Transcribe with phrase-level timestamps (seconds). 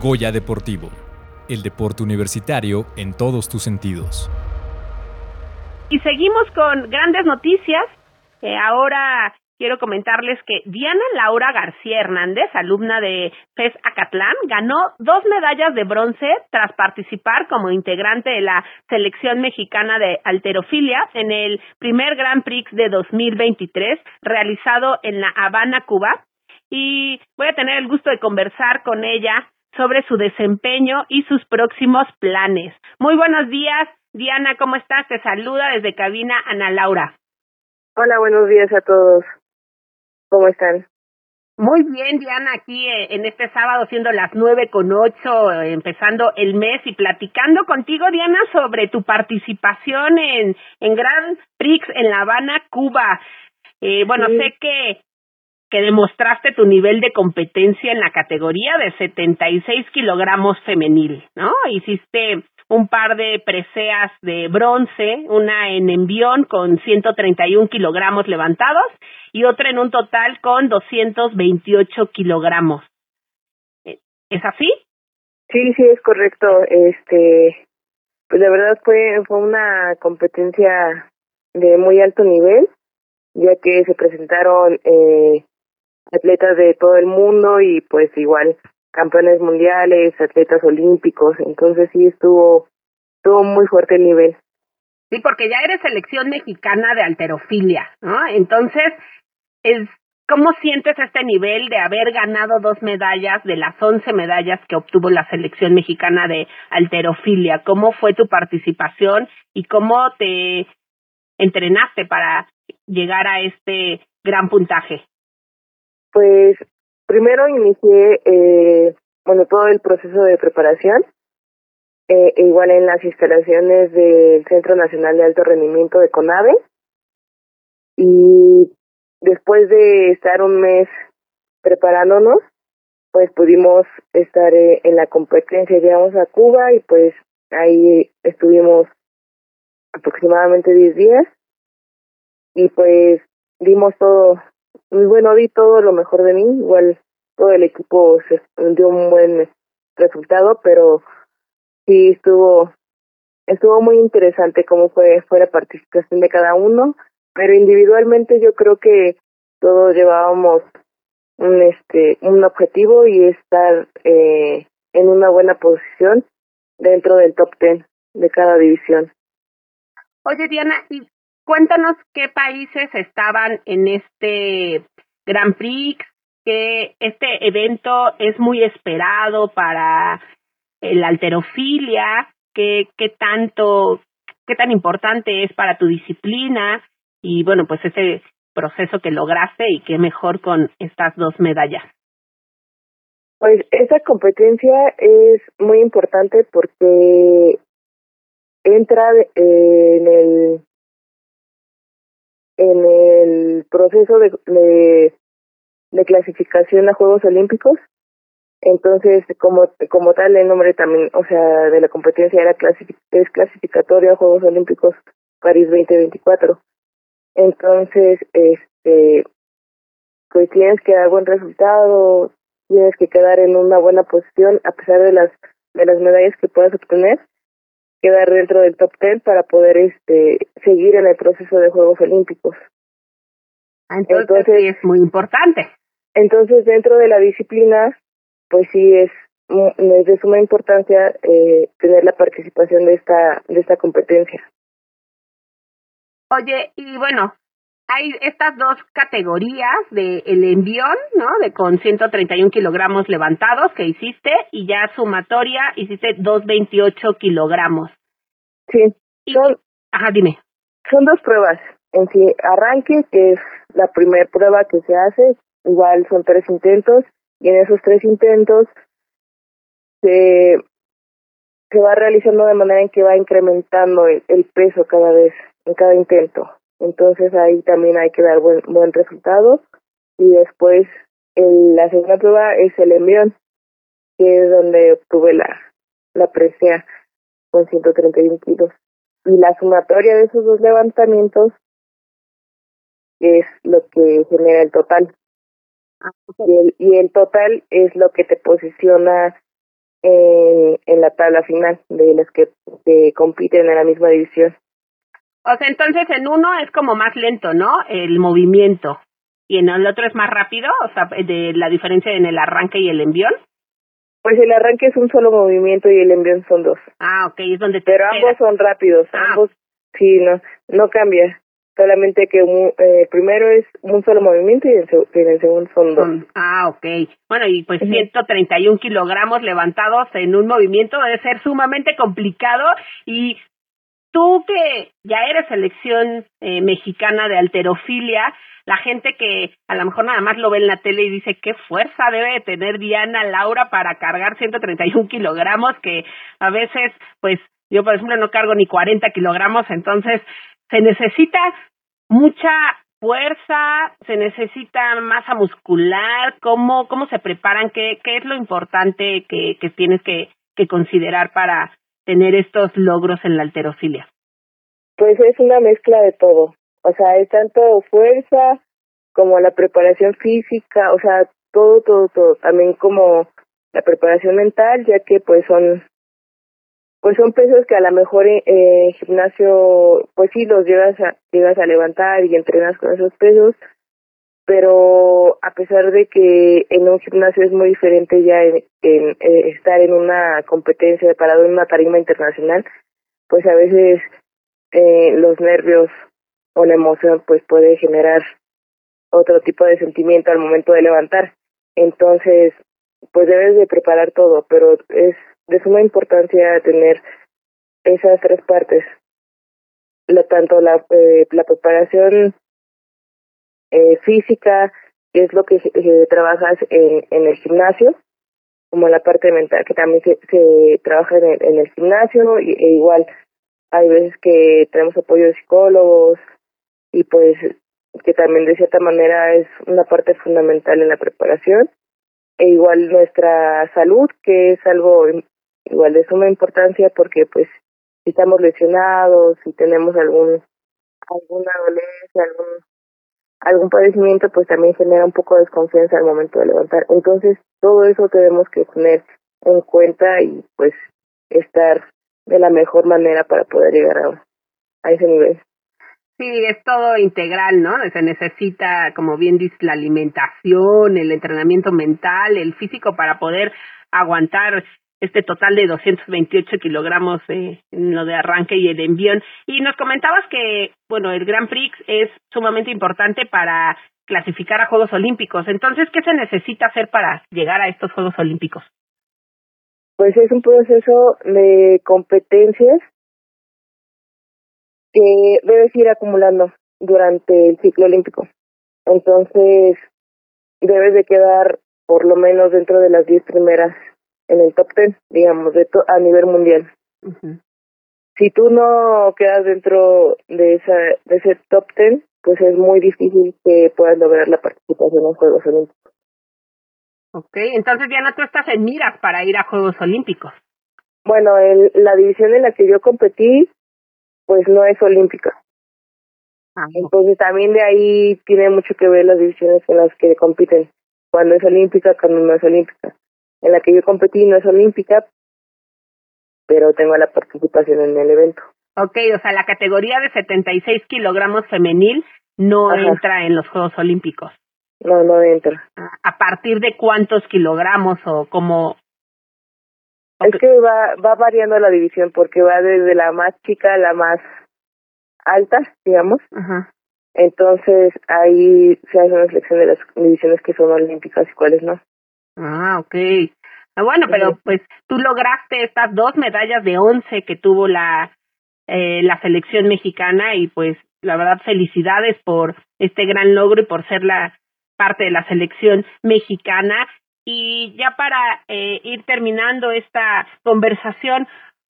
[0.00, 0.90] Goya Deportivo,
[1.48, 4.28] el deporte universitario en todos tus sentidos.
[5.88, 7.84] Y seguimos con grandes noticias.
[8.42, 15.22] Eh, ahora quiero comentarles que Diana Laura García Hernández, alumna de FES Acatlán, ganó dos
[15.30, 21.60] medallas de bronce tras participar como integrante de la selección mexicana de alterofilia en el
[21.78, 26.24] primer Grand Prix de 2023 realizado en La Habana, Cuba.
[26.68, 29.46] Y voy a tener el gusto de conversar con ella
[29.76, 32.74] sobre su desempeño y sus próximos planes.
[32.98, 35.06] Muy buenos días, Diana, ¿cómo estás?
[35.08, 37.14] Te saluda desde cabina Ana Laura.
[37.96, 39.24] Hola, buenos días a todos.
[40.28, 40.86] ¿Cómo están?
[41.58, 46.30] Muy bien, Diana, aquí eh, en este sábado siendo las nueve con ocho, eh, empezando
[46.36, 52.20] el mes y platicando contigo, Diana, sobre tu participación en, en Grand Prix en La
[52.20, 53.20] Habana, Cuba.
[53.80, 55.00] Eh, bueno, sé que
[55.70, 61.52] que demostraste tu nivel de competencia en la categoría de 76 kilogramos femenil, ¿no?
[61.70, 68.92] Hiciste un par de preseas de bronce, una en envión con 131 kilogramos levantados
[69.32, 72.82] y otra en un total con 228 kilogramos.
[73.84, 74.72] ¿Es así?
[75.48, 76.46] Sí, sí, es correcto.
[76.68, 77.66] Este,
[78.28, 81.10] pues la verdad fue, fue una competencia
[81.54, 82.68] de muy alto nivel,
[83.34, 85.44] ya que se presentaron eh,
[86.12, 88.56] atletas de todo el mundo y pues igual
[88.92, 92.68] campeones mundiales, atletas olímpicos, entonces sí estuvo,
[93.18, 94.36] estuvo muy fuerte el nivel.
[95.10, 98.26] Sí, porque ya eres selección mexicana de alterofilia, ¿no?
[98.26, 98.92] Entonces,
[99.62, 99.88] es
[100.28, 105.10] ¿cómo sientes este nivel de haber ganado dos medallas de las once medallas que obtuvo
[105.10, 107.62] la selección mexicana de alterofilia?
[107.64, 110.66] ¿Cómo fue tu participación y cómo te
[111.38, 112.48] entrenaste para
[112.86, 115.04] llegar a este gran puntaje?
[116.12, 116.56] Pues
[117.06, 121.04] primero inicié, eh, bueno, todo el proceso de preparación,
[122.08, 126.56] eh, igual en las instalaciones del Centro Nacional de Alto Rendimiento de CONAVE.
[127.96, 128.72] Y
[129.20, 130.88] después de estar un mes
[131.62, 132.38] preparándonos,
[133.12, 137.14] pues pudimos estar eh, en la competencia, llegamos a Cuba y pues
[137.50, 138.86] ahí estuvimos
[139.92, 141.26] aproximadamente 10 días
[142.54, 143.22] y pues
[143.58, 144.42] dimos todo
[144.90, 146.98] bueno, di todo lo mejor de mí, igual
[147.36, 148.40] todo el equipo se
[148.74, 149.48] dio un buen
[149.96, 151.02] resultado, pero
[151.86, 152.72] sí estuvo
[153.46, 156.96] estuvo muy interesante cómo fue fue la participación de cada uno,
[157.34, 159.16] pero individualmente yo creo que
[159.60, 160.62] todos llevábamos
[161.38, 166.24] un este un objetivo y estar eh, en una buena posición
[166.78, 169.12] dentro del top ten de cada división.
[170.24, 171.06] Oye Diana, ¿y
[171.46, 174.84] Cuéntanos qué países estaban en este
[175.24, 175.96] Grand Prix,
[176.44, 180.20] que este evento es muy esperado para
[180.80, 184.00] la alterofilia, qué, qué tanto,
[184.44, 186.82] qué tan importante es para tu disciplina
[187.22, 191.84] y bueno, pues ese proceso que lograste y qué mejor con estas dos medallas.
[193.38, 197.60] Pues esa competencia es muy importante porque
[198.64, 200.65] entra en el
[202.56, 205.12] en el proceso de,
[205.90, 207.78] de, clasificación a Juegos Olímpicos.
[208.62, 213.30] Entonces, como, como tal, el nombre también, o sea, de la competencia era clasific es
[213.30, 214.94] clasificatorio a Juegos Olímpicos
[215.40, 216.58] París 2024.
[217.34, 219.24] Entonces, este,
[220.30, 222.32] pues tienes que dar buen resultado,
[222.68, 225.30] tienes que quedar en una buena posición a pesar de las
[225.74, 227.20] de las medallas que puedas obtener
[228.02, 232.56] quedar dentro del top ten para poder este seguir en el proceso de Juegos Olímpicos.
[233.88, 235.70] Ah, entonces, sí es muy importante.
[236.14, 237.96] Entonces, dentro de la disciplina,
[238.48, 239.10] pues sí es,
[239.48, 244.42] es de suma importancia eh, tener la participación de esta, de esta competencia.
[246.30, 247.34] Oye, y bueno,
[247.88, 251.26] hay estas dos categorías de el envión, ¿no?
[251.40, 257.90] De con 131 kilogramos levantados que hiciste y ya sumatoria hiciste 228 kilogramos.
[258.68, 258.94] Sí.
[259.32, 259.56] Son,
[259.92, 260.38] ajá, dime.
[260.90, 261.60] Son dos pruebas.
[261.92, 263.40] En sí, arranque, que es
[263.74, 267.04] la primera prueba que se hace, igual son tres intentos,
[267.40, 268.66] y en esos tres intentos
[270.02, 270.56] se,
[271.70, 275.32] se va realizando de manera en que va incrementando el, el peso cada vez,
[275.64, 276.50] en cada intento.
[276.80, 279.62] Entonces ahí también hay que dar buen, buen resultado.
[280.18, 280.86] Y después
[281.34, 283.34] el, la segunda prueba es el envión,
[284.18, 285.60] que es donde obtuve la,
[286.14, 286.84] la presea
[287.50, 288.70] con 131 kilos.
[289.24, 291.52] Y la sumatoria de esos dos levantamientos
[293.20, 295.14] es lo que genera el total.
[296.00, 296.10] Ah,
[296.46, 299.34] y, el, y el total es lo que te posiciona
[300.02, 302.50] en, en la tabla final de las que,
[302.84, 304.56] que compiten en la misma división.
[305.46, 307.70] O sea, entonces en uno es como más lento, ¿no?
[307.88, 308.98] El movimiento.
[309.48, 312.78] Y en el otro es más rápido, o sea, de la diferencia en el arranque
[312.80, 313.32] y el envión.
[314.22, 316.78] Pues el arranque es un solo movimiento y el envión son dos.
[316.98, 318.24] Ah, ok, es donde te Pero esperas.
[318.24, 319.24] ambos son rápidos, Ah.
[319.30, 319.50] ambos,
[319.96, 321.40] sí, no, no cambia.
[321.76, 325.70] Solamente que un, eh, primero es un solo movimiento y en, seg- en el segundo
[325.74, 326.08] son dos.
[326.34, 327.08] Ah, ok.
[327.28, 327.92] Bueno, y pues Ujú.
[327.92, 332.64] 131 kilogramos levantados en un movimiento debe ser sumamente complicado.
[333.04, 333.36] Y
[334.16, 338.32] tú que ya eres selección eh, mexicana de alterofilia,
[338.64, 341.38] la gente que a lo mejor nada más lo ve en la tele y dice
[341.42, 346.06] qué fuerza debe de tener Diana Laura para cargar 131 kilogramos, que
[346.40, 350.22] a veces, pues yo por ejemplo no cargo ni 40 kilogramos, entonces
[350.70, 351.38] se necesita
[352.08, 352.50] mucha
[352.98, 359.58] fuerza, se necesita masa muscular, cómo, cómo se preparan, qué, qué es lo importante que,
[359.60, 361.70] que tienes que, que considerar para
[362.06, 364.08] tener estos logros en la alterofilia.
[364.96, 366.54] Pues es una mezcla de todo.
[366.82, 367.60] O sea, es tanto
[367.90, 368.62] fuerza
[369.12, 372.36] como la preparación física, o sea, todo, todo, todo.
[372.36, 373.28] También como
[373.72, 375.82] la preparación mental, ya que pues son
[377.00, 381.16] pues son pesos que a lo mejor en eh, gimnasio pues sí los llegas a
[381.30, 383.54] llegas a levantar y entrenas con esos pesos
[384.46, 389.80] pero a pesar de que en un gimnasio es muy diferente ya en, eh, estar
[389.80, 392.64] en una competencia parado en una tarima internacional
[393.28, 394.00] pues a veces
[394.70, 395.90] eh, los nervios
[396.54, 398.22] o la emoción pues puede generar
[399.10, 401.34] otro tipo de sentimiento al momento de levantar.
[401.74, 402.54] Entonces
[403.12, 405.16] pues debes de preparar todo pero es
[405.48, 407.02] de suma importancia tener
[407.82, 408.84] esas tres partes.
[410.06, 412.34] La tanto la eh, la preparación
[413.70, 414.72] eh, física
[415.12, 417.94] que es lo que eh, trabajas en, en el gimnasio
[418.70, 422.52] como la parte mental que también se, se trabaja en el, en el gimnasio y,
[422.52, 423.06] e igual
[423.70, 426.18] hay veces que tenemos apoyo de psicólogos
[426.92, 427.36] y pues
[428.04, 431.70] que también de cierta manera es una parte fundamental en la preparación.
[432.38, 435.06] E igual nuestra salud que es algo
[435.64, 437.48] igual de suma importancia porque pues
[438.04, 440.42] si estamos lesionados si tenemos algún
[441.08, 442.46] alguna dolencia algún
[443.40, 447.84] algún padecimiento pues también genera un poco de desconfianza al momento de levantar entonces todo
[447.84, 449.04] eso tenemos que tener
[449.42, 450.74] en cuenta y pues
[451.30, 451.84] estar
[452.26, 454.24] de la mejor manera para poder llegar a,
[454.82, 455.40] a ese nivel
[456.18, 457.74] Sí, es todo integral, ¿no?
[457.92, 463.52] Se necesita, como bien dices, la alimentación, el entrenamiento mental, el físico para poder
[463.92, 464.64] aguantar
[465.00, 469.22] este total de 228 kilogramos eh, en lo de arranque y el envión.
[469.46, 473.76] Y nos comentabas que, bueno, el Grand Prix es sumamente importante para
[474.06, 475.46] clasificar a Juegos Olímpicos.
[475.48, 478.62] Entonces, ¿qué se necesita hacer para llegar a estos Juegos Olímpicos?
[479.96, 482.80] Pues es un proceso de competencias
[484.92, 488.28] que debes ir acumulando durante el ciclo olímpico.
[488.86, 489.78] Entonces,
[490.60, 493.74] debes de quedar por lo menos dentro de las 10 primeras
[494.28, 496.70] en el top 10, digamos, de to a nivel mundial.
[497.02, 497.40] Uh -huh.
[498.16, 503.34] Si tú no quedas dentro de, esa, de ese top 10, pues es muy difícil
[503.44, 505.92] que puedas lograr la participación en Juegos Olímpicos.
[507.12, 510.32] Ok, entonces Diana, tú estás en miras para ir a Juegos Olímpicos.
[511.04, 513.48] Bueno, el, la división en la que yo competí,
[514.26, 515.40] pues no es olímpica.
[516.56, 520.70] Ah, Entonces también de ahí tiene mucho que ver las divisiones en las que compiten,
[521.12, 522.96] cuando es olímpica, cuando no es olímpica.
[523.42, 525.04] En la que yo competí no es olímpica,
[526.46, 528.42] pero tengo la participación en el evento.
[528.76, 532.04] Ok, o sea, la categoría de 76 kilogramos femenil
[532.36, 532.88] no Ajá.
[532.88, 534.30] entra en los Juegos Olímpicos.
[534.80, 535.70] No, no entra.
[536.02, 538.76] ¿A partir de cuántos kilogramos o cómo?
[540.20, 543.94] Es que va, va variando la división porque va desde la más chica a la
[543.94, 544.20] más
[545.24, 546.20] alta, digamos.
[546.30, 546.70] Ajá.
[547.14, 551.80] Entonces ahí se hace una selección de las divisiones que son olímpicas y cuáles no.
[552.36, 552.94] Ah, ok.
[553.76, 558.10] Ah, bueno, pero pues tú lograste estas dos medallas de once que tuvo la
[558.68, 563.86] eh, la selección mexicana y pues la verdad felicidades por este gran logro y por
[563.86, 564.36] ser la
[564.76, 566.88] parte de la selección mexicana.
[567.24, 571.26] Y ya para eh, ir terminando esta conversación,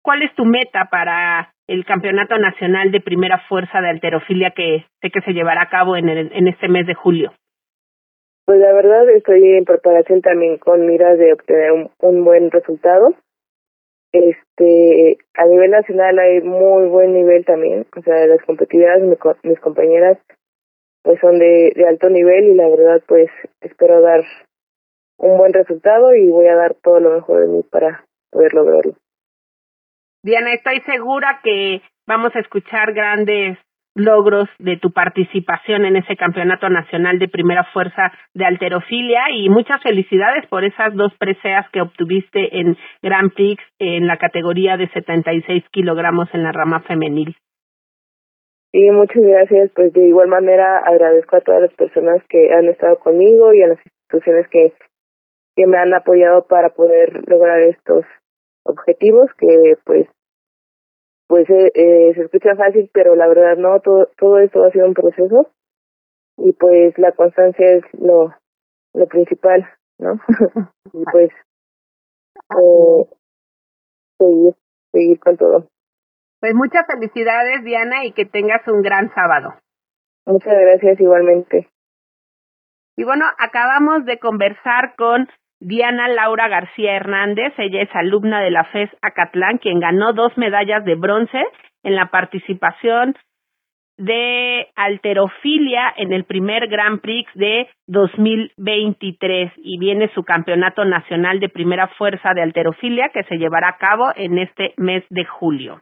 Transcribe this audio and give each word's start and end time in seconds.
¿cuál 0.03 0.23
es 0.23 0.35
tu 0.35 0.45
meta 0.45 0.87
para 0.91 1.53
el 1.67 1.85
Campeonato 1.85 2.37
Nacional 2.39 2.91
de 2.91 3.01
Primera 3.01 3.39
Fuerza 3.49 3.81
de 3.81 3.91
Alterofilia 3.91 4.51
que 4.51 4.87
sé 5.01 5.11
que 5.11 5.21
se 5.21 5.33
llevará 5.33 5.63
a 5.63 5.71
cabo 5.71 5.97
en, 5.97 6.09
el, 6.09 6.31
en 6.33 6.49
este 6.49 6.69
mes 6.69 6.87
de 6.87 6.95
julio? 6.95 7.33
Pues 8.45 8.59
la 8.59 8.73
verdad 8.73 9.09
estoy 9.11 9.57
en 9.57 9.65
preparación 9.65 10.21
también 10.21 10.59
con 10.59 10.87
miras 10.87 11.19
de 11.19 11.33
obtener 11.33 11.73
un, 12.01 12.25
buen 12.25 12.51
resultado. 12.51 13.15
Este, 14.13 15.17
a 15.35 15.47
nivel 15.47 15.71
nacional 15.71 16.19
hay 16.19 16.43
muy 16.43 16.87
buen 16.89 17.15
nivel 17.15 17.47
también, 17.47 17.87
o 17.97 18.03
sea, 18.03 18.27
las 18.27 18.43
competidoras, 18.45 19.01
mi 19.01 19.17
co- 19.17 19.37
mis 19.43 19.59
compañeras, 19.59 20.19
pues 21.03 21.19
son 21.21 21.39
de, 21.39 21.73
de 21.75 21.89
alto 21.89 22.11
nivel 22.11 22.49
y 22.49 22.55
la 22.55 22.69
verdad 22.69 23.03
pues 23.07 23.31
espero 23.63 24.03
dar 24.03 24.23
un 25.17 25.39
buen 25.39 25.55
resultado 25.55 26.15
y 26.15 26.29
voy 26.29 26.47
a 26.49 26.57
dar 26.57 26.75
todo 26.75 27.01
lo 27.01 27.11
mejor 27.11 27.41
de 27.41 27.47
mí 27.47 27.63
para 27.63 28.05
poder 28.31 28.53
lograrlo. 28.53 28.95
Diana, 30.23 30.53
estoy 30.53 30.81
segura 30.81 31.41
que 31.43 31.81
vamos 32.07 32.37
a 32.37 32.41
escuchar 32.41 32.93
grandes 32.93 33.57
logros 33.95 34.49
de 34.59 34.77
tu 34.79 34.93
participación 34.93 35.85
en 35.85 35.97
ese 35.97 36.17
campeonato 36.17 36.69
nacional 36.69 37.19
de 37.19 37.29
primera 37.29 37.65
fuerza 37.73 38.13
de 38.35 38.45
alterofilia 38.45 39.31
y 39.35 39.49
muchas 39.49 39.83
felicidades 39.83 40.47
por 40.49 40.65
esas 40.65 40.95
dos 40.95 41.13
preseas 41.19 41.69
que 41.71 41.81
obtuviste 41.81 42.59
en 42.59 42.77
Grand 43.03 43.33
Prix 43.35 43.63
en 43.79 44.07
la 44.07 44.17
categoría 44.17 44.77
de 44.77 44.89
76 44.89 45.65
kilogramos 45.71 46.29
en 46.33 46.43
la 46.43 46.53
rama 46.53 46.81
femenil. 46.81 47.37
Sí, 48.73 48.91
muchas 48.91 49.23
gracias. 49.23 49.71
Pues 49.75 49.93
de 49.93 50.09
igual 50.09 50.29
manera 50.29 50.79
agradezco 50.79 51.37
a 51.37 51.41
todas 51.43 51.61
las 51.61 51.75
personas 51.75 52.23
que 52.29 52.53
han 52.55 52.67
estado 52.69 52.99
conmigo 52.99 53.53
y 53.53 53.63
a 53.63 53.69
las 53.69 53.79
instituciones 53.85 54.49
que, 54.49 54.73
que 55.55 55.67
me 55.67 55.77
han 55.77 55.93
apoyado 55.93 56.47
para 56.47 56.71
poder 56.71 57.29
lograr 57.29 57.61
estos 57.61 58.07
objetivos 58.65 59.31
que 59.37 59.75
pues 59.85 60.07
pues 61.33 61.49
eh, 61.49 61.73
eh, 61.75 62.13
se 62.15 62.25
escucha 62.25 62.55
fácil 62.57 62.91
pero 62.93 63.17
la 63.17 63.27
verdad 63.27 63.57
no 63.57 63.81
todo 63.81 64.11
todo 64.19 64.39
esto 64.39 64.65
ha 64.65 64.71
sido 64.71 64.87
un 64.87 64.93
proceso 64.93 65.51
y 66.37 66.53
pues 66.53 66.99
la 66.99 67.13
constancia 67.13 67.73
es 67.73 67.85
lo 67.95 68.35
lo 68.93 69.07
principal 69.07 69.67
no 69.99 70.21
y 70.93 71.05
pues 71.11 71.31
eh, 72.51 73.07
seguir 74.19 74.55
seguir 74.93 75.21
con 75.21 75.39
todo 75.39 75.69
pues 76.43 76.55
muchas 76.55 76.85
felicidades, 76.89 77.63
Diana, 77.63 78.05
y 78.05 78.11
que 78.11 78.25
tengas 78.27 78.67
un 78.67 78.83
gran 78.83 79.15
sábado. 79.15 79.55
Muchas 80.27 80.53
gracias 80.53 80.99
igualmente. 80.99 81.69
Y 82.97 83.05
bueno, 83.05 83.25
acabamos 83.39 84.05
de 84.07 84.19
conversar 84.19 84.97
con 84.97 85.29
Diana 85.65 86.09
Laura 86.09 86.49
García 86.49 86.97
Hernández. 86.97 87.53
Ella 87.57 87.83
es 87.83 87.95
alumna 87.95 88.41
de 88.41 88.51
la 88.51 88.65
FES 88.65 88.91
Acatlán, 89.01 89.59
quien 89.59 89.79
ganó 89.79 90.13
dos 90.13 90.37
medallas 90.37 90.85
de 90.85 90.97
bronce 90.97 91.41
en 91.85 91.95
la 91.95 92.07
participación 92.07 93.15
de 93.97 94.67
alterofilia 94.75 95.93
en 95.97 96.13
el 96.13 96.25
primer 96.25 96.67
Grand 96.67 97.01
Prix 97.01 97.31
de 97.35 97.69
2023 97.87 99.53
y 99.59 99.79
viene 99.79 100.11
su 100.15 100.25
campeonato 100.25 100.85
nacional 100.85 101.39
de 101.39 101.49
primera 101.49 101.87
fuerza 101.97 102.35
de 102.35 102.43
alterofilia 102.43 103.11
que 103.11 103.23
se 103.25 103.37
llevará 103.37 103.69
a 103.69 103.79
cabo 103.79 104.11
en 104.17 104.39
este 104.39 104.75
mes 104.79 105.05
de 105.11 105.25
julio. 105.25 105.81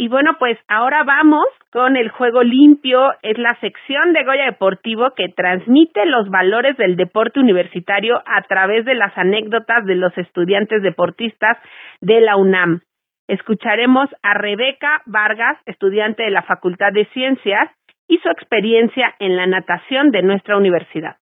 Y 0.00 0.08
bueno, 0.08 0.30
pues 0.38 0.58
ahora 0.66 1.04
vamos 1.04 1.44
con 1.70 1.94
el 1.94 2.08
juego 2.08 2.42
limpio. 2.42 3.12
Es 3.20 3.36
la 3.36 3.54
sección 3.60 4.14
de 4.14 4.24
Goya 4.24 4.46
Deportivo 4.46 5.10
que 5.14 5.28
transmite 5.28 6.06
los 6.06 6.30
valores 6.30 6.74
del 6.78 6.96
deporte 6.96 7.38
universitario 7.38 8.16
a 8.24 8.40
través 8.48 8.86
de 8.86 8.94
las 8.94 9.12
anécdotas 9.18 9.84
de 9.84 9.96
los 9.96 10.16
estudiantes 10.16 10.82
deportistas 10.82 11.58
de 12.00 12.22
la 12.22 12.38
UNAM. 12.38 12.80
Escucharemos 13.28 14.08
a 14.22 14.32
Rebeca 14.32 15.02
Vargas, 15.04 15.58
estudiante 15.66 16.22
de 16.22 16.30
la 16.30 16.44
Facultad 16.44 16.92
de 16.94 17.04
Ciencias, 17.12 17.68
y 18.08 18.16
su 18.20 18.30
experiencia 18.30 19.14
en 19.18 19.36
la 19.36 19.46
natación 19.46 20.12
de 20.12 20.22
nuestra 20.22 20.56
universidad. 20.56 21.19